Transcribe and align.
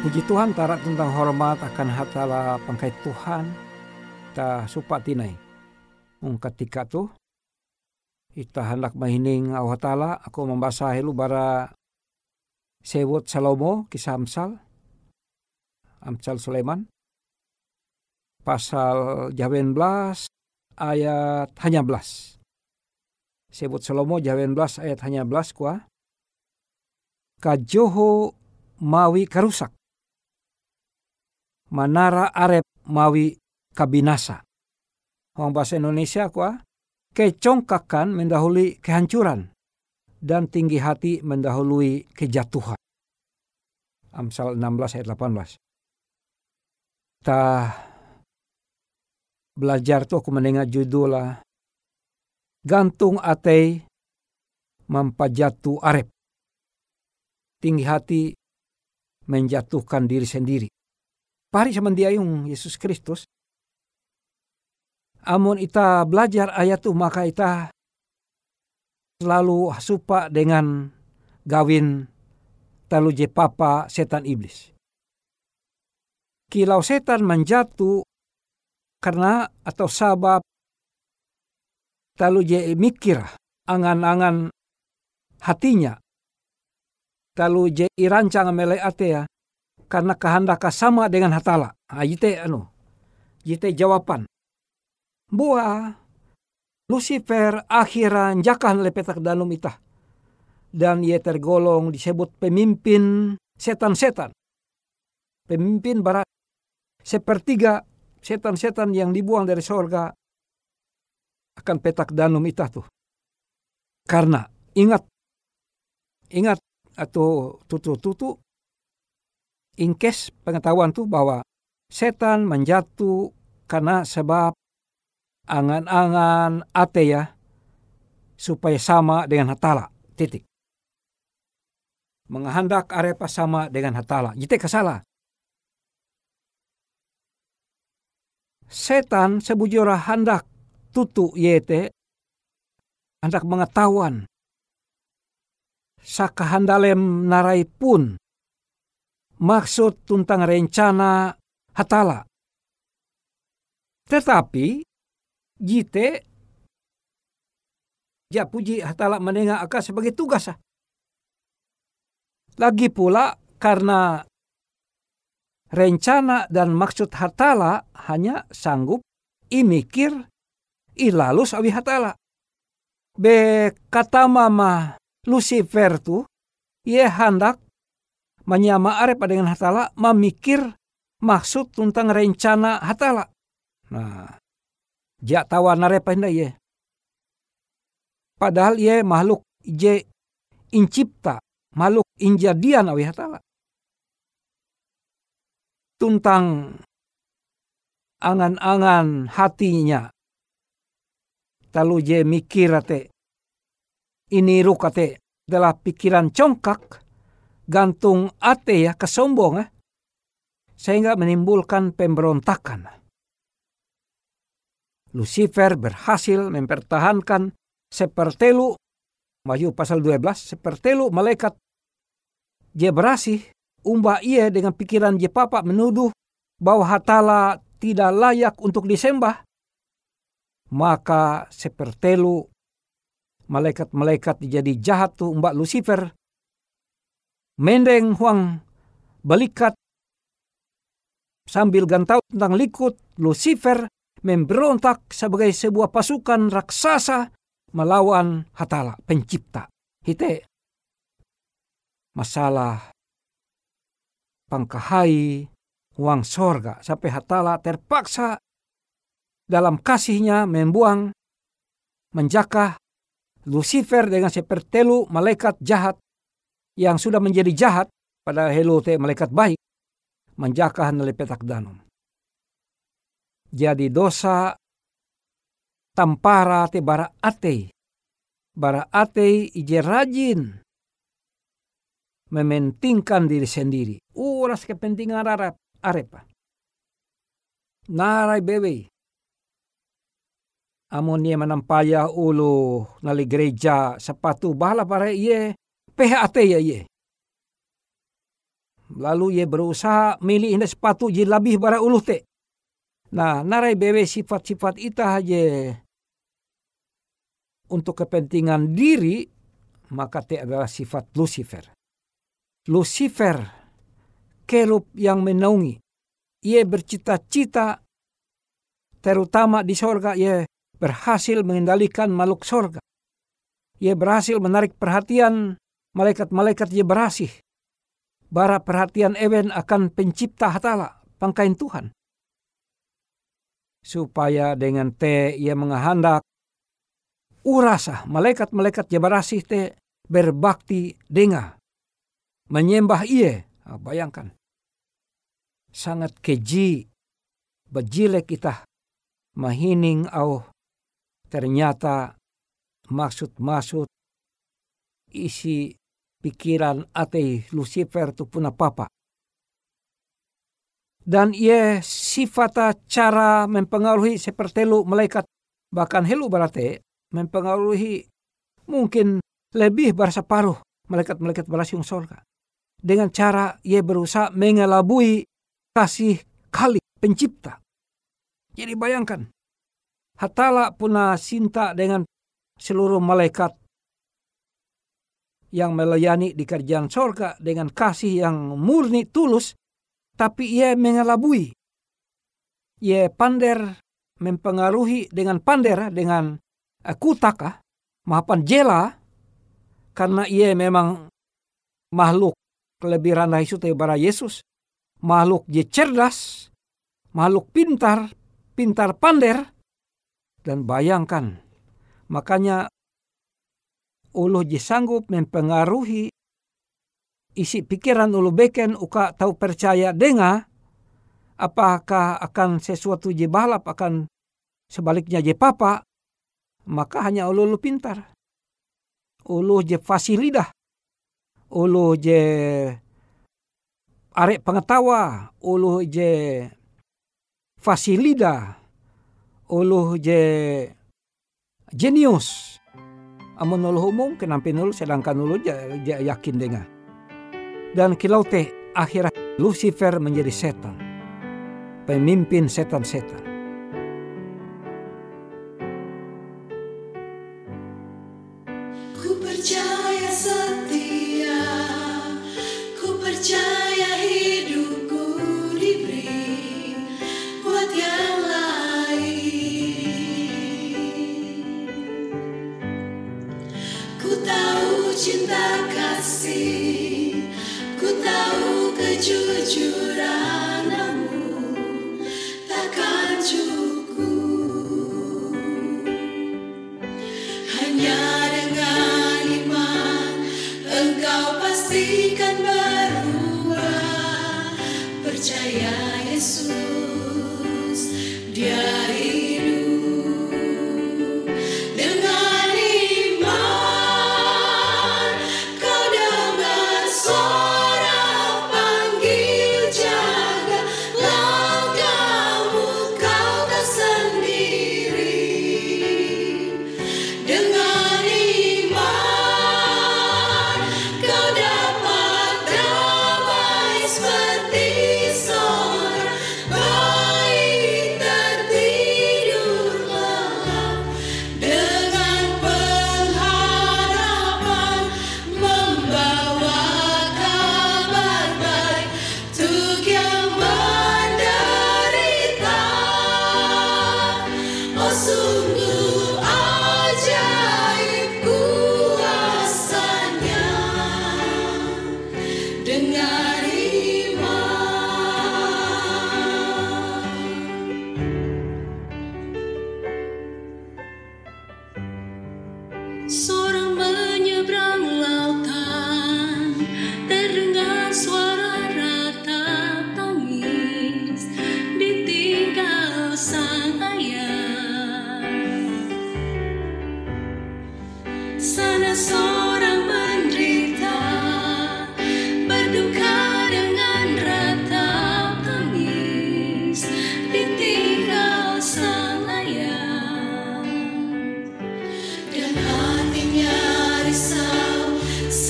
Puji 0.00 0.24
Tuhan 0.24 0.56
tarak 0.56 0.80
tentang 0.80 1.12
hormat 1.12 1.60
akan 1.60 1.92
hatala 1.92 2.56
pangkai 2.64 2.88
Tuhan 3.04 3.52
ta 4.32 4.64
supak 4.64 5.04
tinai. 5.04 5.36
Mung 6.24 6.40
ketika 6.40 6.88
tu 6.88 7.12
ita 8.32 8.64
hendak 8.64 8.96
mahining 8.96 9.52
Allah 9.52 9.76
Ta'ala 9.76 10.10
aku 10.24 10.48
membaca 10.48 10.96
helu 10.96 11.12
bara 11.12 11.68
sewot 12.80 13.28
Salomo 13.28 13.92
kisah 13.92 14.16
Amsal 14.16 14.56
Amsal 16.00 16.40
Sulaiman 16.40 16.88
pasal 18.40 19.28
jawen 19.36 19.76
belas 19.76 20.32
ayat 20.80 21.52
hanya 21.60 21.84
belas. 21.84 22.40
Sebut 23.52 23.84
Salomo 23.84 24.16
jawen 24.16 24.56
belas 24.56 24.80
ayat 24.80 25.04
hanya 25.04 25.28
belas 25.28 25.52
kuah. 25.52 25.84
Kajoho 27.36 28.32
mawi 28.80 29.28
karusak 29.28 29.76
manara 31.70 32.30
arep 32.34 32.66
mawi 32.90 33.38
kabinasa. 33.74 34.42
Orang 35.38 35.54
bahasa 35.54 35.78
Indonesia 35.78 36.26
kuah 36.28 36.58
kecongkakan 37.14 38.14
mendahului 38.14 38.82
kehancuran 38.82 39.50
dan 40.20 40.50
tinggi 40.50 40.78
hati 40.82 41.22
mendahului 41.24 42.10
kejatuhan. 42.12 42.76
Amsal 44.10 44.58
16 44.58 44.98
ayat 44.98 45.06
18. 45.06 45.56
Ta 47.22 47.40
belajar 49.54 50.08
tuh 50.08 50.18
aku 50.18 50.30
mendengar 50.34 50.66
judul 50.66 51.14
lah 51.14 51.38
gantung 52.66 53.22
atei 53.22 53.86
mampajatu 54.90 55.78
arep. 55.80 56.10
Tinggi 57.60 57.84
hati 57.84 58.22
menjatuhkan 59.28 60.08
diri 60.08 60.26
sendiri. 60.26 60.68
Pari 61.50 61.74
dia 61.98 62.14
yung 62.14 62.46
Yesus 62.46 62.78
Kristus. 62.78 63.26
Amun 65.26 65.58
ita 65.58 66.06
belajar 66.06 66.54
ayat 66.54 66.86
tu 66.86 66.94
maka 66.94 67.26
ita 67.26 67.74
selalu 69.18 69.74
supa 69.82 70.30
dengan 70.30 70.88
gawin 71.42 72.06
talu 72.86 73.10
je 73.10 73.26
papa 73.26 73.90
setan 73.90 74.22
iblis. 74.22 74.70
Kilau 76.46 76.86
setan 76.86 77.26
menjatuh 77.26 78.06
karena 79.02 79.50
atau 79.66 79.90
sabab 79.90 80.46
talu 82.14 82.46
je 82.46 82.78
mikir 82.78 83.26
angan-angan 83.66 84.54
hatinya. 85.42 85.98
Talu 87.34 87.74
je 87.74 87.86
irancang 87.98 88.54
mele 88.54 88.78
atea 88.78 89.26
karena 89.90 90.14
kehendak 90.14 90.62
sama 90.70 91.10
dengan 91.10 91.34
hatala. 91.34 91.74
Ha, 91.90 92.06
jite 92.06 92.38
anu, 92.38 92.70
jite 93.42 93.74
jawaban. 93.74 94.30
Buah 95.30 95.98
Lucifer 96.90 97.66
akhiran 97.70 98.42
jakan 98.42 98.86
lepetak 98.86 99.18
dalam 99.18 99.50
itah. 99.50 99.78
Dan 100.70 101.02
ia 101.02 101.18
tergolong 101.18 101.90
disebut 101.90 102.38
pemimpin 102.38 103.34
setan-setan. 103.58 104.30
Pemimpin 105.46 105.98
barat 106.02 106.26
sepertiga 107.02 107.82
setan-setan 108.22 108.94
yang 108.94 109.10
dibuang 109.10 109.46
dari 109.46 109.62
sorga 109.62 110.14
akan 111.58 111.76
petak 111.82 112.14
danum 112.14 112.42
itah 112.46 112.70
tuh. 112.70 112.86
Karena 114.06 114.46
ingat, 114.74 115.02
ingat 116.30 116.58
atau 116.94 117.58
tutu-tutu, 117.66 118.38
ingkes 119.80 120.28
pengetahuan 120.44 120.92
tuh 120.92 121.08
bahwa 121.08 121.40
setan 121.88 122.44
menjatuh 122.44 123.32
karena 123.64 124.04
sebab 124.04 124.52
angan-angan 125.48 126.68
ate 126.76 127.02
ya 127.08 127.22
supaya 128.36 128.76
sama 128.76 129.24
dengan 129.24 129.56
hatala. 129.56 129.88
Titik. 130.14 130.44
Menghendak 132.28 132.92
arepa 132.92 133.26
sama 133.26 133.72
dengan 133.72 133.96
hatala. 133.96 134.36
Jite 134.36 134.60
kasalah 134.60 135.02
setan 138.70 139.42
sebujura 139.42 139.98
hendak 139.98 140.46
tutu 140.94 141.34
yete 141.34 141.90
hendak 143.20 143.42
mengetahuan. 143.42 144.30
Sakahandalem 146.00 147.28
narai 147.28 147.68
pun 147.68 148.16
maksud 149.40 150.04
tentang 150.04 150.44
rencana 150.44 151.32
hatala 151.74 152.28
tetapi 154.10 154.82
jite 155.60 156.30
ja 158.30 158.42
puji 158.46 158.82
hatala 158.82 159.22
menengah 159.22 159.62
akan 159.62 159.82
sebagai 159.82 160.14
tugas. 160.18 160.50
Lagi 162.58 162.90
pula 162.90 163.38
karena 163.62 164.18
rencana 165.70 166.50
dan 166.50 166.74
maksud 166.74 167.14
hatala 167.14 167.86
hanya 168.10 168.50
sanggup 168.50 169.06
imikir 169.46 170.10
ilalus 170.98 171.54
awi 171.54 171.70
hatala. 171.70 172.18
Be 173.14 173.70
kata 173.90 174.26
mama 174.26 174.98
Lucifer 175.28 176.02
tu, 176.02 176.26
ye 176.82 177.06
hendak 177.06 177.62
menyama 178.50 178.98
arep 178.98 179.22
dengan 179.30 179.46
hatala 179.54 179.94
memikir 179.94 180.74
maksud 181.22 181.70
tentang 181.70 182.10
rencana 182.10 182.82
hatala. 182.82 183.30
Nah, 183.94 184.40
Ja 185.20 185.44
tawa 185.44 185.76
narepa 185.76 186.16
hinda 186.16 186.32
ye. 186.32 186.56
Padahal 188.40 188.80
ye 188.80 189.04
makhluk 189.04 189.44
je 189.60 190.08
incipta, 190.72 191.44
makhluk 191.76 192.08
injadian 192.16 192.88
awi 192.88 193.04
hatala. 193.04 193.36
Tuntang 196.00 196.72
angan-angan 198.24 199.28
hatinya. 199.28 200.08
Talu 201.68 202.00
je 202.00 202.24
mikir 202.24 202.72
ate. 202.72 203.12
Ini 204.32 204.64
rukate 204.64 205.20
adalah 205.44 205.76
pikiran 205.76 206.32
congkak, 206.32 207.04
gantung 207.70 208.34
ate 208.42 208.90
ya 208.90 208.98
kesombong 208.98 209.62
eh, 209.62 209.68
sehingga 210.74 211.14
menimbulkan 211.14 211.94
pemberontakan. 211.94 212.90
Lucifer 215.14 215.78
berhasil 215.78 216.50
mempertahankan 216.50 217.54
sepertelu 217.90 218.74
Wahyu 219.40 219.72
pasal 219.72 220.04
12 220.04 220.20
sepertelu 220.36 221.08
malaikat. 221.08 221.56
Dia 222.76 222.92
berasih 222.92 223.40
umba 223.80 224.20
ia 224.20 224.52
dengan 224.52 224.76
pikiran 224.76 225.16
je 225.16 225.32
papa 225.32 225.64
menuduh 225.64 226.12
bahwa 226.60 226.84
hatala 226.84 227.64
tidak 227.80 228.12
layak 228.12 228.54
untuk 228.60 228.84
disembah. 228.84 229.40
Maka 230.70 231.48
sepertelu 231.48 232.46
malaikat-malaikat 233.48 234.44
jadi 234.44 234.72
jahat 234.76 235.16
tu 235.16 235.32
umba 235.32 235.56
Lucifer 235.56 236.12
mendeng 237.60 238.16
huang 238.16 238.56
balikat 239.20 239.76
sambil 241.44 241.84
gantau 241.84 242.24
tentang 242.32 242.56
likut 242.56 242.96
Lucifer 243.20 243.84
memberontak 244.24 245.12
sebagai 245.12 245.52
sebuah 245.52 245.92
pasukan 245.92 246.48
raksasa 246.48 247.28
melawan 247.76 248.48
Hatala, 248.56 248.96
pencipta. 249.04 249.68
Hite 250.00 250.48
masalah 252.16 252.90
pangkahai 254.48 255.44
uang 256.00 256.22
sorga 256.24 256.80
sampai 256.80 257.08
Hatala 257.12 257.60
terpaksa 257.60 258.40
dalam 259.44 259.76
kasihnya 259.78 260.48
membuang 260.48 261.12
menjakah 262.16 262.80
Lucifer 263.46 264.08
dengan 264.08 264.32
sepertelu 264.32 265.06
malaikat 265.12 265.60
jahat 265.60 266.00
yang 266.78 266.98
sudah 266.98 267.18
menjadi 267.18 267.50
jahat 267.54 267.86
pada 268.22 268.52
helote 268.52 268.94
malaikat 269.00 269.32
baik 269.32 269.58
menjakah 270.36 270.92
nele 270.94 271.16
petak 271.16 271.42
danum 271.42 271.78
jadi 273.50 273.90
dosa 273.90 274.54
tampara 275.94 276.70
te 276.70 276.78
bara 276.80 277.10
ate. 277.18 277.74
Bara 278.54 278.86
ate 278.90 279.50
ije 279.50 279.78
rajin 279.82 280.42
mementingkan 282.30 283.26
diri 283.26 283.46
sendiri. 283.46 283.96
Uras 284.14 284.62
kepentingan 284.62 285.26
arep, 285.26 285.54
arepa. 285.82 286.22
Narai 287.90 288.42
bebe. 288.42 288.86
Amun 290.90 291.22
ia 291.26 291.38
menampaya 291.38 292.10
ulu 292.10 292.82
nali 293.06 293.26
gereja 293.26 293.94
sepatu 293.98 294.58
bala 294.58 294.82
para 294.82 295.10
iye 295.10 295.54
PHT 296.00 296.36
ya 296.48 296.56
iye. 296.56 296.88
Lalu 298.96 299.36
ia 299.36 299.44
berusaha 299.44 300.16
milih 300.24 300.56
sepatu 300.64 301.12
je 301.12 301.28
lebih 301.28 301.60
bara 301.60 301.76
ulu 301.76 302.00
te. 302.00 302.24
Nah, 303.12 303.44
narai 303.44 303.76
bewe 303.76 304.08
sifat-sifat 304.08 304.80
ita 304.80 305.20
aja 305.20 305.76
untuk 307.68 308.00
kepentingan 308.00 308.72
diri, 308.72 309.28
maka 309.92 310.24
te 310.24 310.40
adalah 310.40 310.66
sifat 310.66 311.12
Lucifer. 311.20 311.68
Lucifer, 312.72 313.36
kerup 314.48 314.88
yang 314.96 315.20
menaungi. 315.20 315.76
Ia 316.40 316.64
bercita-cita, 316.64 317.76
terutama 319.04 319.60
di 319.60 319.76
sorga, 319.76 320.16
ia 320.16 320.48
berhasil 320.80 321.44
mengendalikan 321.44 322.08
makhluk 322.08 322.48
sorga. 322.48 322.80
Ia 323.84 323.92
berhasil 323.92 324.40
menarik 324.40 324.72
perhatian 324.80 325.59
malaikat-malaikat 325.96 326.68
ia 326.74 326.84
berasih. 326.86 327.30
Bara 328.30 328.62
perhatian 328.62 329.18
Ewen 329.18 329.50
akan 329.50 329.90
pencipta 329.90 330.54
hatala, 330.54 331.02
pangkain 331.18 331.58
Tuhan. 331.58 331.90
Supaya 333.82 334.54
dengan 334.54 334.92
te 334.94 335.34
ia 335.34 335.56
menghendak 335.56 336.22
urasa 337.42 338.04
malaikat-malaikat 338.06 338.92
jabarasih 338.92 339.40
te 339.42 339.60
berbakti 340.06 340.94
denga 341.08 341.56
menyembah 342.50 343.06
ia. 343.06 343.46
Nah, 343.64 343.78
bayangkan. 343.80 344.34
Sangat 345.70 346.18
keji 346.18 346.90
bejilek 347.70 348.34
kita 348.34 348.66
mahining 349.38 350.10
au 350.10 350.42
ternyata 351.30 352.18
maksud-maksud 352.90 353.86
isi 355.14 355.78
pikiran 356.20 356.84
ate 356.92 357.48
Lucifer 357.50 358.12
tu 358.12 358.28
puna 358.28 358.52
papa. 358.52 358.86
Dan 361.00 361.32
ia 361.32 361.80
sifat 361.80 362.84
cara 362.86 363.48
mempengaruhi 363.48 364.20
seperti 364.20 364.68
lu 364.68 364.84
malaikat 364.84 365.24
bahkan 365.72 366.04
helu 366.04 366.28
berarti 366.28 366.78
mempengaruhi 367.10 368.04
mungkin 368.68 369.18
lebih 369.56 369.96
berseparuh 369.96 370.60
malaikat-malaikat 370.86 371.48
balas 371.48 371.72
yang 371.72 371.82
surga. 371.82 372.22
Dengan 372.80 373.10
cara 373.10 373.58
ia 373.66 373.82
berusaha 373.82 374.30
mengelabui 374.30 375.24
kasih 375.74 376.20
kali 376.52 376.80
pencipta. 377.00 377.58
Jadi 378.54 378.74
bayangkan, 378.76 379.24
Hatala 380.20 380.76
puna 380.76 381.16
cinta 381.16 381.72
dengan 381.72 382.04
seluruh 382.60 383.00
malaikat 383.00 383.56
yang 385.50 385.74
melayani 385.74 386.34
di 386.34 386.46
kerjaan 386.46 386.86
sorga 386.86 387.34
dengan 387.42 387.70
kasih 387.70 388.26
yang 388.26 388.54
murni 388.54 389.06
tulus, 389.06 389.54
tapi 390.14 390.46
ia 390.46 390.78
mengelabui. 390.78 391.50
Ia 392.80 393.10
pander 393.12 393.76
mempengaruhi 394.20 395.10
dengan 395.10 395.42
pander 395.42 395.90
dengan 395.90 396.38
kutaka, 396.80 397.60
mahapan 398.06 398.40
jela, 398.46 398.82
karena 399.92 400.24
ia 400.24 400.54
memang 400.56 401.10
makhluk 401.92 402.32
lebih 402.80 403.18
rendah 403.18 403.44
isu 403.44 403.60
bara 403.76 403.98
Yesus, 404.00 404.40
makhluk 405.04 405.44
je 405.50 405.66
cerdas, 405.68 406.48
makhluk 407.12 407.52
pintar, 407.52 408.08
pintar 408.56 408.96
pander, 408.96 409.50
dan 410.40 410.64
bayangkan, 410.64 411.36
makanya 412.08 412.72
ulu 414.16 414.42
je 414.46 414.58
sanggup 414.58 415.10
mempengaruhi 415.10 416.10
isi 417.36 417.62
pikiran 417.62 418.10
ulu 418.10 418.30
beken 418.34 418.74
uka 418.74 419.14
tahu 419.14 419.38
percaya 419.38 419.94
denga 419.94 420.46
apakah 421.38 422.18
akan 422.20 422.58
sesuatu 422.58 423.14
je 423.14 423.30
balap 423.30 423.64
akan 423.64 424.10
sebaliknya 424.66 425.22
je 425.22 425.32
papa 425.34 425.86
maka 426.66 427.02
hanya 427.02 427.26
ulu 427.26 427.48
ulu 427.48 427.58
pintar. 427.58 428.12
Ulu 429.26 429.62
je 429.62 429.76
fasilidah 429.78 430.50
ulu 431.50 431.98
je 431.98 432.20
arek 434.14 434.42
pengetawa 434.42 435.34
ulu 435.42 435.82
je 435.86 436.46
fasilida 437.58 438.56
uluh 439.50 439.98
je 439.98 440.22
jenius 441.74 442.49
amun 443.40 443.64
uluh 443.64 443.88
umum 443.88 444.14
kenapa 444.20 444.52
nulu 444.52 444.70
sedangkan 444.70 445.16
ulu 445.16 445.40
je, 445.40 445.52
je 445.82 445.96
yakin 446.04 446.36
dengan 446.36 446.64
dan 447.72 447.96
kilau 447.96 448.20
teh 448.26 448.50
akhirat 448.74 449.14
Lucifer 449.40 449.96
menjadi 449.96 450.28
setan. 450.28 450.76
Pemimpin 451.88 452.46
setan-setan 452.46 453.29
Jaya 495.30 495.80
Jesus. 496.20 496.69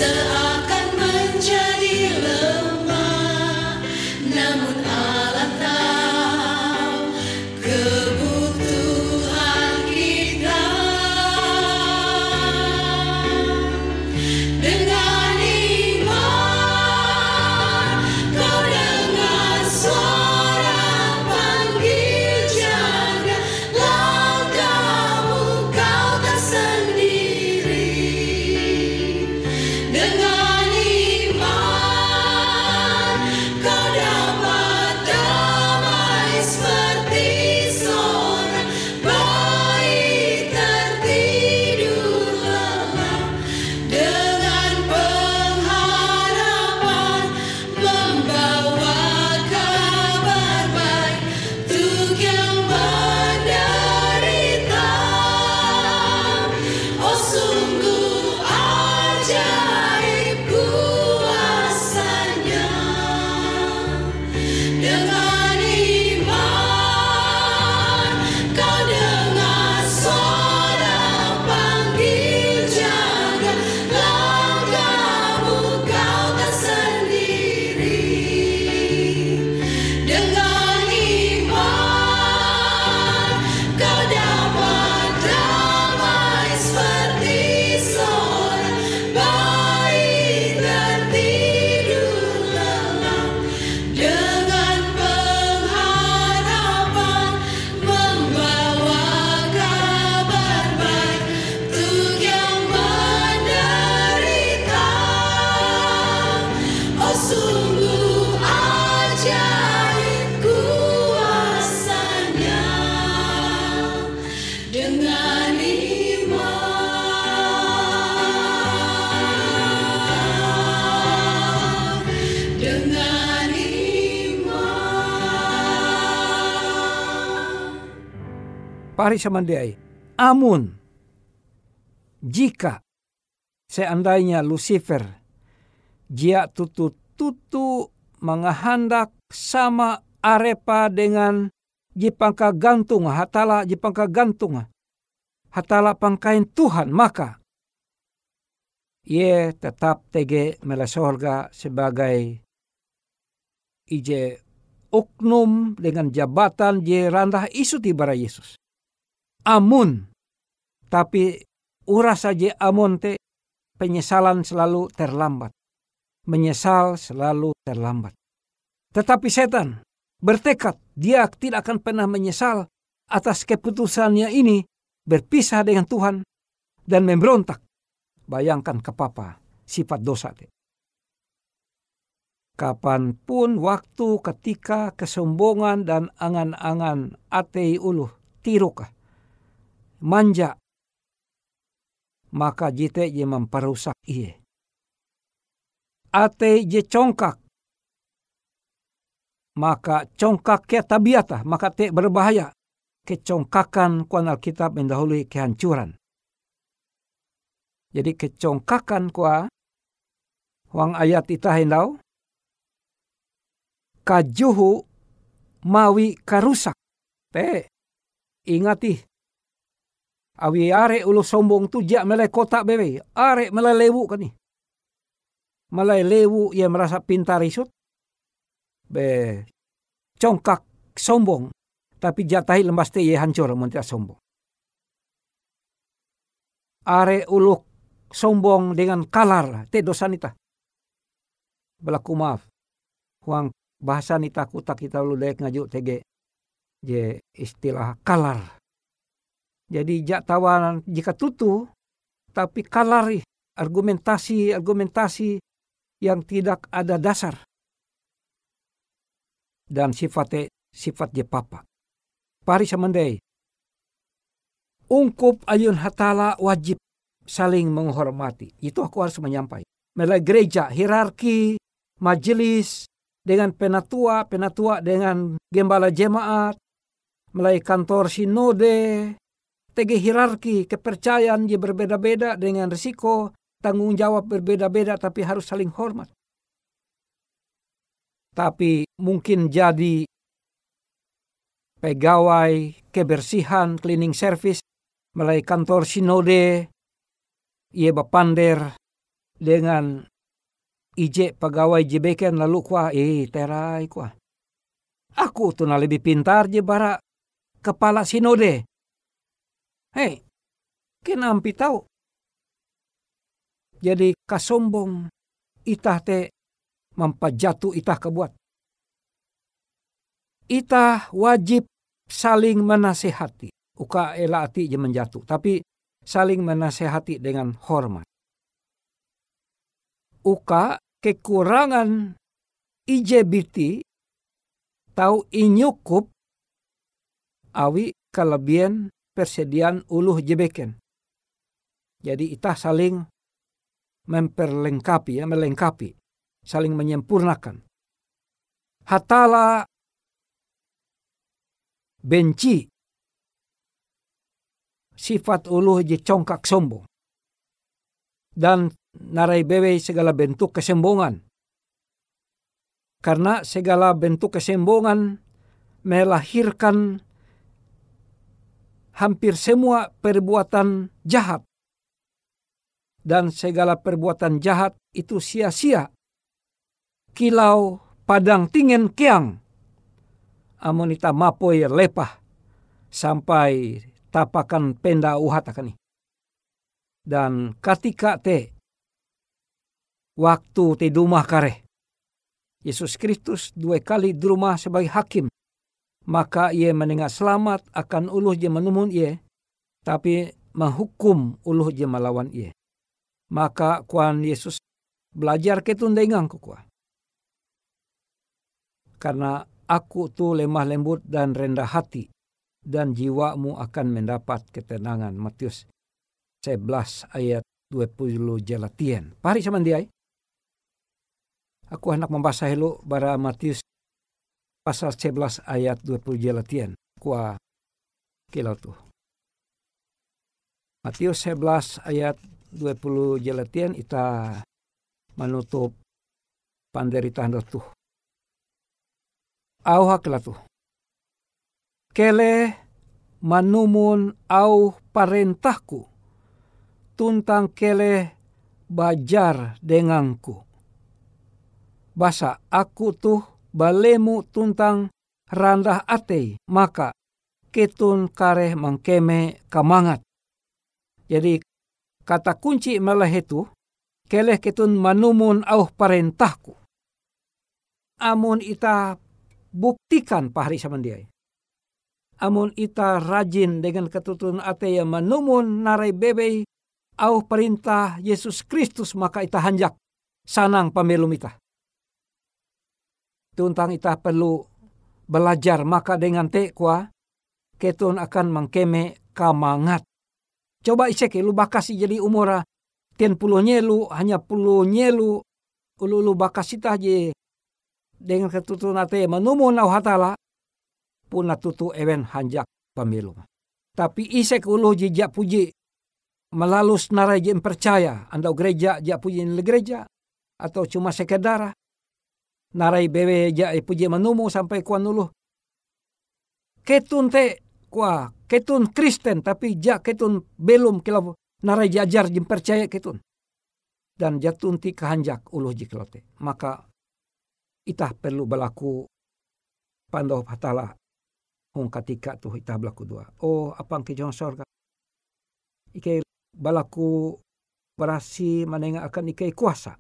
Dengan 0.00 0.29
Pari 129.10 129.18
samandiai. 129.18 129.74
Amun 130.22 130.70
jika 132.22 132.78
seandainya 133.66 134.38
Lucifer 134.38 135.02
jia 136.06 136.46
tutu-tutu 136.46 137.90
mengahandak 138.22 139.10
sama 139.26 140.06
arepa 140.22 140.86
dengan 140.94 141.50
jipangka 141.90 142.54
gantung 142.54 143.10
hatala 143.10 143.66
jipangka 143.66 144.06
gantung 144.06 144.62
hatala 145.50 145.98
pangkain 145.98 146.46
Tuhan 146.46 146.94
maka 146.94 147.42
ia 149.10 149.50
tetap 149.50 150.06
tege 150.14 150.54
mela 150.62 150.86
sorga 150.86 151.50
sebagai 151.50 152.46
ije 153.90 154.38
oknum 154.94 155.74
dengan 155.74 156.14
jabatan 156.14 156.86
je 156.86 157.10
randah 157.10 157.50
isu 157.50 157.82
tibara 157.82 158.14
Yesus. 158.14 158.54
Amun 159.46 160.10
tapi 160.90 161.38
ura 161.86 162.18
saja 162.18 162.52
amun 162.58 162.98
te 162.98 163.16
penyesalan 163.78 164.42
selalu 164.42 164.90
terlambat. 164.92 165.54
Menyesal 166.28 167.00
selalu 167.00 167.56
terlambat. 167.64 168.12
Tetapi 168.92 169.28
setan 169.32 169.80
bertekad 170.20 170.76
dia 170.92 171.24
tidak 171.32 171.64
akan 171.64 171.80
pernah 171.80 172.04
menyesal 172.04 172.68
atas 173.08 173.48
keputusannya 173.48 174.28
ini 174.28 174.60
berpisah 175.08 175.64
dengan 175.64 175.88
Tuhan 175.88 176.20
dan 176.84 177.02
memberontak. 177.08 177.64
Bayangkan 178.28 178.84
ke 178.84 178.92
papa 178.92 179.40
sifat 179.64 180.04
dosa. 180.04 180.30
Te. 180.36 180.52
Kapan 182.58 183.16
pun 183.16 183.56
waktu 183.56 184.20
ketika 184.20 184.92
kesombongan 184.92 185.88
dan 185.88 186.12
angan-angan 186.20 187.16
atei 187.32 187.80
uluh 187.80 188.12
tirukah 188.44 188.92
manja 190.00 190.56
maka 192.30 192.70
jite 192.70 193.10
je 193.10 193.24
memperusak 193.26 193.96
iye. 194.06 194.38
Ate 196.10 196.66
je 196.66 196.82
congkak 196.82 197.38
maka 199.58 200.06
congkak 200.18 200.66
ke 200.66 200.78
tabiata 200.82 201.42
maka 201.44 201.70
te 201.70 201.90
berbahaya 201.90 202.54
kecongkakan 203.06 204.06
kuan 204.06 204.30
Alkitab 204.30 204.78
mendahului 204.78 205.26
kehancuran. 205.26 205.98
Jadi 207.90 208.14
kecongkakan 208.14 209.10
kua 209.10 209.50
wang 210.70 210.94
ayat 210.94 211.26
ita 211.26 211.50
hendau 211.58 211.98
kajuhu 214.06 214.86
mawi 215.66 216.14
karusak. 216.22 216.74
Te 217.34 217.66
ingati 218.46 219.09
awi 220.40 220.72
are 220.72 221.04
ulu 221.04 221.20
sombong 221.20 221.68
tu 221.68 221.84
jak 221.84 222.08
melai 222.08 222.32
kota 222.32 222.64
bebe 222.64 223.00
are 223.14 223.52
melai 223.52 223.76
lewu 223.76 224.08
kan 224.08 224.20
ni. 224.20 224.28
Melai 225.70 226.02
lewu 226.02 226.50
ia 226.56 226.66
merasa 226.66 226.98
pintar 227.00 227.44
isut. 227.44 227.68
Be 228.90 229.44
congkak 230.18 230.64
sombong 230.96 231.52
tapi 232.00 232.24
jatahi 232.24 232.64
lembas 232.64 232.90
te 232.90 233.04
ye 233.04 233.14
hancur 233.16 233.52
mun 233.54 233.70
sombong. 233.70 234.18
Are 236.88 237.24
uluk 237.28 237.64
sombong 238.08 238.74
dengan 238.74 239.04
kalar 239.06 239.68
te 239.68 239.84
dosa 239.84 240.08
nita. 240.08 240.32
Belaku 241.80 242.12
maaf. 242.16 242.48
Huang 243.24 243.52
bahasa 243.80 244.16
nita 244.16 244.48
kutak 244.48 244.80
kita 244.80 245.04
lu 245.04 245.16
dek 245.16 245.44
ngajuk 245.44 245.68
tege 245.68 246.00
je 246.80 247.20
istilah 247.36 247.96
kalar. 248.00 248.59
Jadi 249.70 250.02
jak 250.02 250.26
tawanan 250.26 250.82
jika 250.82 251.14
tutu 251.14 251.70
tapi 252.34 252.66
kalari 252.66 253.22
argumentasi 253.54 254.50
argumentasi 254.50 255.38
yang 256.02 256.26
tidak 256.26 256.66
ada 256.74 256.98
dasar 256.98 257.38
dan 259.70 259.94
sifatnya 259.94 260.50
sifat 260.74 261.14
je 261.14 261.22
papa 261.22 261.62
pari 262.42 262.66
samandai. 262.66 263.14
Ungkup 264.90 265.46
ayun 265.46 265.78
hatala 265.78 266.34
wajib 266.42 266.82
saling 267.22 267.70
menghormati. 267.70 268.50
Itu 268.58 268.82
aku 268.82 269.06
harus 269.06 269.22
menyampaikan. 269.22 269.70
Mulai 269.94 270.18
gereja, 270.18 270.66
hierarki, 270.66 271.54
majelis, 272.02 272.90
dengan 273.22 273.54
penatua, 273.54 274.26
penatua 274.26 274.82
dengan 274.82 275.38
gembala 275.46 275.94
jemaat, 275.94 276.58
mulai 277.30 277.62
kantor 277.62 278.10
sinode, 278.10 279.14
tege 279.80 279.96
hierarki, 279.96 280.68
kepercayaan 280.68 281.48
yang 281.48 281.56
berbeda-beda 281.56 282.36
dengan 282.36 282.68
risiko, 282.68 283.32
tanggung 283.64 283.96
jawab 283.96 284.28
berbeda-beda 284.28 285.00
tapi 285.00 285.24
harus 285.24 285.48
saling 285.48 285.72
hormat. 285.72 286.12
Tapi 288.36 288.84
mungkin 289.00 289.48
jadi 289.48 290.04
pegawai 291.80 292.52
kebersihan, 292.92 293.80
cleaning 293.80 294.12
service, 294.12 294.60
melalui 295.16 295.40
kantor 295.40 295.88
sinode, 295.88 296.68
ia 297.72 297.90
bapander 297.96 298.76
dengan 299.40 300.04
ije 300.92 301.32
pegawai 301.32 301.80
jebeken 301.88 302.36
lalu 302.36 302.60
kuah, 302.60 302.92
eh 302.92 303.24
terai 303.32 303.88
kuah. 303.88 304.12
Aku 305.16 305.56
tuh 305.56 305.66
lebih 305.66 306.04
pintar 306.04 306.52
je 306.52 306.60
bara 306.60 307.00
kepala 307.64 308.04
sinode. 308.04 308.69
Hei, 309.90 310.22
kenampi 311.02 311.50
tahu. 311.50 311.82
Jadi 313.82 314.14
kasombong 314.22 315.10
itah 315.66 315.98
te 315.98 316.30
mampajatu 316.94 317.74
itah 317.74 317.98
kebuat. 317.98 318.30
Itah 320.46 321.10
wajib 321.10 321.66
saling 322.06 322.62
menasehati. 322.62 323.50
Uka 323.82 324.14
elati 324.14 324.70
je 324.70 324.78
menjatuh. 324.78 325.26
Tapi 325.26 325.58
saling 326.06 326.44
menasehati 326.44 327.18
dengan 327.18 327.50
hormat. 327.66 328.06
Uka 330.22 330.78
kekurangan 331.00 332.14
IJBT 332.86 333.82
tahu 334.92 335.24
inyukup 335.32 336.12
awi 337.56 337.96
kelebihan 338.12 338.92
persediaan 339.12 339.84
uluh 339.90 340.22
jebeken. 340.22 340.78
Jadi 342.00 342.32
itah 342.32 342.56
saling 342.56 342.96
memperlengkapi 344.08 345.20
ya, 345.20 345.28
melengkapi, 345.28 345.92
saling 346.40 346.72
menyempurnakan. 346.72 347.60
Hatala 348.88 349.62
benci 352.00 352.64
sifat 354.96 355.48
uluh 355.52 355.84
je 355.84 356.00
congkak 356.00 356.48
sombong 356.48 356.88
dan 358.32 358.72
narai 358.96 359.44
bewe 359.44 359.76
segala 359.76 360.16
bentuk 360.16 360.56
kesombongan 360.56 361.20
karena 363.00 363.44
segala 363.44 363.96
bentuk 363.96 364.36
kesombongan 364.36 365.20
melahirkan 365.84 367.00
hampir 369.00 369.32
semua 369.40 369.88
perbuatan 370.04 370.92
jahat 371.08 371.40
dan 373.00 373.32
segala 373.32 373.80
perbuatan 373.80 374.44
jahat 374.44 374.76
itu 374.92 375.16
sia-sia 375.16 375.88
kilau 377.16 377.80
padang 378.04 378.44
tingen 378.52 378.92
kiang 378.92 379.40
amonita 380.60 381.16
mapoy 381.16 381.64
lepah 381.64 382.20
sampai 382.92 383.80
tapakan 384.12 384.76
penda 384.76 385.16
uhat 385.16 385.48
akan 385.48 385.72
Dan 387.00 387.56
ketika 387.64 388.20
te 388.20 388.52
waktu 390.20 390.64
te 390.76 390.86
dumah 390.92 391.24
kare. 391.24 391.64
Yesus 392.60 393.00
Kristus 393.00 393.56
dua 393.56 393.80
kali 393.80 394.12
di 394.12 394.24
rumah 394.28 394.60
sebagai 394.60 394.92
hakim. 394.92 395.32
Maka 396.08 396.54
ia 396.54 396.72
mendengar 396.72 397.12
selamat 397.12 397.68
akan 397.76 398.08
uluh 398.08 398.32
je 398.32 398.48
menumun 398.48 398.88
ia. 398.88 399.20
Tapi 399.84 400.32
menghukum 400.56 401.40
uluh 401.44 401.68
je 401.72 401.84
melawan 401.84 402.32
ia. 402.32 402.52
Maka 403.30 403.84
kuan 403.84 404.24
Yesus 404.24 404.58
belajar 405.12 405.60
ketundengang 405.60 406.26
kukua. 406.30 406.64
Karena 409.00 409.40
aku 409.70 410.10
tu 410.12 410.36
lemah 410.36 410.66
lembut 410.66 411.00
dan 411.06 411.32
rendah 411.32 411.64
hati, 411.64 412.10
dan 412.60 412.92
jiwamu 412.92 413.56
akan 413.56 413.86
mendapat 413.88 414.44
ketenangan. 414.52 415.14
Matius 415.16 415.64
11 416.44 417.08
ayat 417.14 417.44
20 417.70 418.42
jalatian. 418.42 419.14
Pari 419.22 419.40
sama 419.40 419.62
dia. 419.62 419.80
Aku 421.70 421.94
hendak 421.94 422.10
membahas 422.10 422.42
helo 422.50 422.82
bara 422.82 423.14
Matius 423.14 423.62
pasal 424.60 424.92
11 424.92 425.44
ayat 425.48 425.78
20 425.82 426.20
jalatian. 426.20 426.76
Kuah 427.00 427.36
kilau 428.30 428.56
tu. 428.56 428.72
Matius 430.80 431.28
11 431.28 431.84
ayat 431.84 432.16
20 432.56 433.20
jelatian 433.20 433.76
ita 433.76 434.32
menutup 435.16 435.76
panderitaan 436.72 437.36
tuh. 437.44 437.64
Au 439.60 439.82
hakla 439.92 440.24
tuh. 440.24 440.40
Kele 441.92 442.56
manumun 443.20 444.16
au 444.30 444.72
parentahku 444.94 445.84
tuntang 446.96 447.52
kele 447.52 448.16
bajar 448.70 449.60
denganku. 449.60 450.40
Basa 451.92 452.40
aku 452.48 452.96
tuh 452.96 453.20
balemu 453.50 454.22
tuntang 454.30 454.90
randah 455.30 455.86
ate 455.86 456.38
maka 456.50 456.94
ketun 457.50 458.10
kare 458.10 458.54
mangkeme 458.54 459.42
kamangat. 459.50 460.02
Jadi 461.10 461.42
kata 462.06 462.38
kunci 462.38 462.78
malah 462.78 463.10
itu 463.10 463.42
keleh 464.06 464.38
ketun 464.38 464.78
manumun 464.78 465.42
au 465.46 465.66
parentahku. 465.70 466.54
Amun 468.00 468.38
ita 468.40 468.94
buktikan 469.50 470.30
pahari 470.30 470.56
samandiai. 470.58 471.04
Amun 472.20 472.54
ita 472.54 473.00
rajin 473.02 473.58
dengan 473.64 473.90
ketutun 473.90 474.38
ate 474.38 474.70
yang 474.70 474.92
manumun 474.92 475.66
narai 475.66 475.90
bebe 475.90 476.46
au 477.00 477.24
perintah 477.24 477.96
Yesus 477.98 478.44
Kristus 478.44 478.92
maka 478.92 479.24
ita 479.24 479.40
hanjak 479.40 479.74
sanang 480.28 480.70
pamelum 480.70 481.10
ita. 481.16 481.39
Tuntang 483.40 483.72
ita 483.72 483.96
perlu 483.96 484.44
belajar 485.08 485.64
maka 485.64 485.96
dengan 485.96 486.28
tekwa 486.28 486.84
ketun 487.56 487.96
akan 487.96 488.28
mengkeme 488.28 489.00
kamangat. 489.16 489.80
Coba 490.60 490.92
isek 490.92 491.16
lu 491.24 491.32
bakasi 491.32 491.72
jadi 491.72 492.04
umura 492.04 492.44
ten 493.00 493.16
puluh 493.16 493.40
nyelu 493.40 493.88
hanya 493.96 494.20
puluh 494.20 494.68
nyelu 494.68 495.24
ulu 495.80 495.96
ulu 496.04 496.12
bakasita 496.12 496.76
je 496.76 497.16
dengan 497.96 498.28
ketutun 498.28 498.76
ate 498.76 499.08
manumun 499.08 499.56
au 499.56 499.72
hatala 499.72 500.12
puna 501.08 501.40
tutu 501.40 501.72
ewen 501.72 502.04
hanjak 502.04 502.44
pemilu. 502.76 503.16
Tapi 503.72 504.04
isek 504.04 504.44
ulu 504.44 504.76
jejak 504.76 505.16
puji 505.16 505.48
melalus 506.36 506.92
narai 506.92 507.24
jem 507.24 507.40
percaya 507.40 508.04
anda 508.12 508.28
gereja 508.36 508.84
jak 508.84 509.00
puji 509.00 509.24
gereja 509.40 509.88
atau 510.36 510.68
cuma 510.68 510.92
sekedar 510.92 511.56
narai 512.54 512.88
bewe 512.90 513.32
jak 513.32 513.54
puji 513.62 513.86
menumu 513.86 514.30
sampai 514.30 514.62
kuan 514.62 514.86
ulu. 514.86 515.06
Ketun 516.60 517.10
te 517.10 517.40
kuah 517.70 518.10
ketun 518.28 518.70
Kristen 518.74 519.22
tapi 519.22 519.56
jak 519.56 519.86
ketun 519.86 520.22
belum 520.38 520.82
kilau 520.84 521.14
narai 521.42 521.70
jajar 521.70 522.10
jem 522.10 522.26
percaya 522.26 522.66
ketun. 522.66 523.00
Dan 524.00 524.16
jatun 524.16 524.56
ti 524.56 524.72
kehanjak 524.72 525.28
ulu 525.32 525.52
jiklote. 525.52 526.08
Maka 526.24 526.56
itah 527.68 527.92
perlu 527.92 528.24
berlaku 528.24 528.88
pandau 529.92 530.24
patala 530.24 530.72
hong 531.52 531.68
katika 531.68 532.16
tu 532.16 532.32
itah 532.32 532.56
berlaku 532.56 532.82
dua. 532.88 533.04
Oh 533.24 533.52
apang 533.52 533.84
ke 533.84 533.92
jong 533.92 534.12
sorga. 534.12 534.44
Ike 535.70 536.02
balaku 536.36 537.16
berasi 537.76 538.44
manenga 538.44 538.84
akan 538.84 539.12
ike 539.12 539.32
kuasa. 539.32 539.79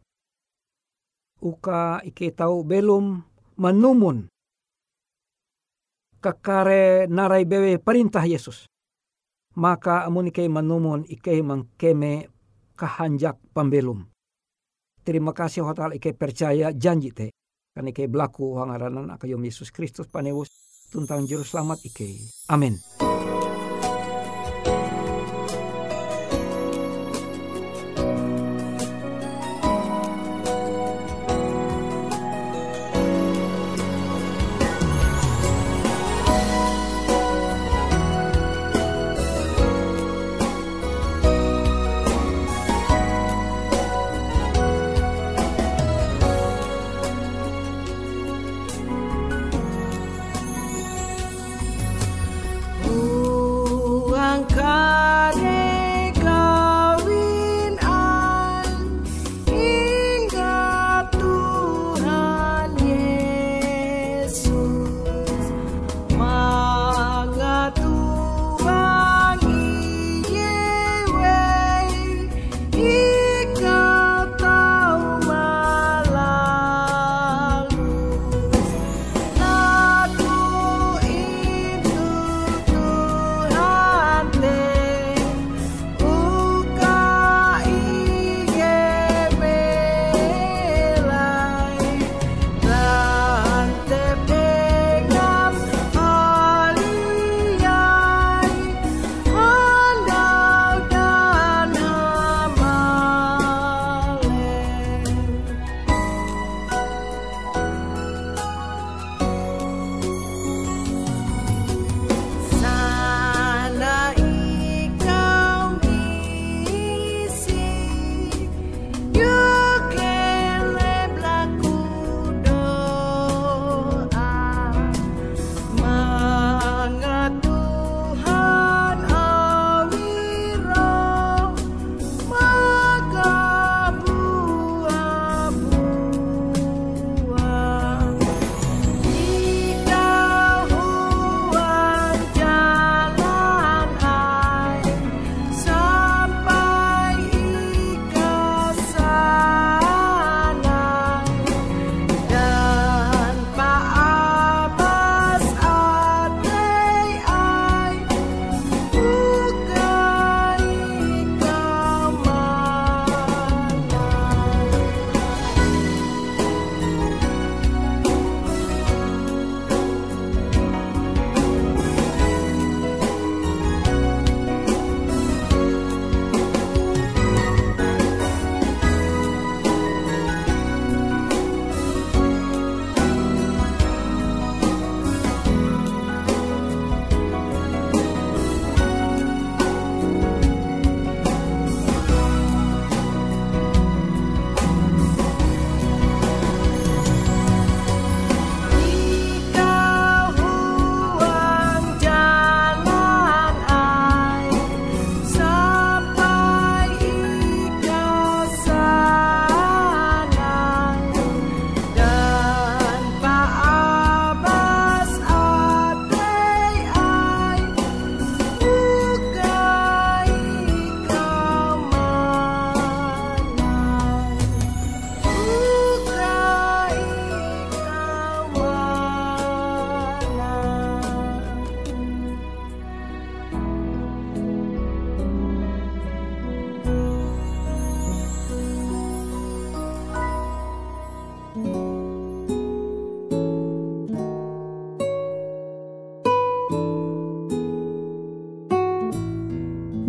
Uka 1.40 2.04
ike 2.04 2.36
tahu 2.36 2.68
belum 2.68 3.16
menumun 3.56 4.28
kekare 6.20 7.08
narai 7.08 7.48
bewe 7.48 7.80
perintah 7.80 8.28
Yesus. 8.28 8.68
Maka 9.56 10.04
amun 10.04 10.28
ike 10.30 10.44
menumun 10.46 11.08
ike 11.08 11.40
mengkeme 11.40 12.28
kahanjak 12.76 13.40
pembelum. 13.56 14.04
Terima 15.00 15.32
kasih 15.32 15.64
hotel 15.64 15.96
ike 15.96 16.12
percaya 16.12 16.70
janji 16.76 17.10
te. 17.10 17.32
Kan 17.72 17.88
ike 17.88 18.06
belaku 18.06 18.60
hangaranan 18.60 19.08
akayom 19.10 19.40
Yesus 19.40 19.72
Kristus 19.72 20.06
panewus 20.12 20.52
tuntang 20.92 21.24
juru 21.24 21.42
selamat 21.42 21.82
ike. 21.88 22.20
Amin. 22.52 22.76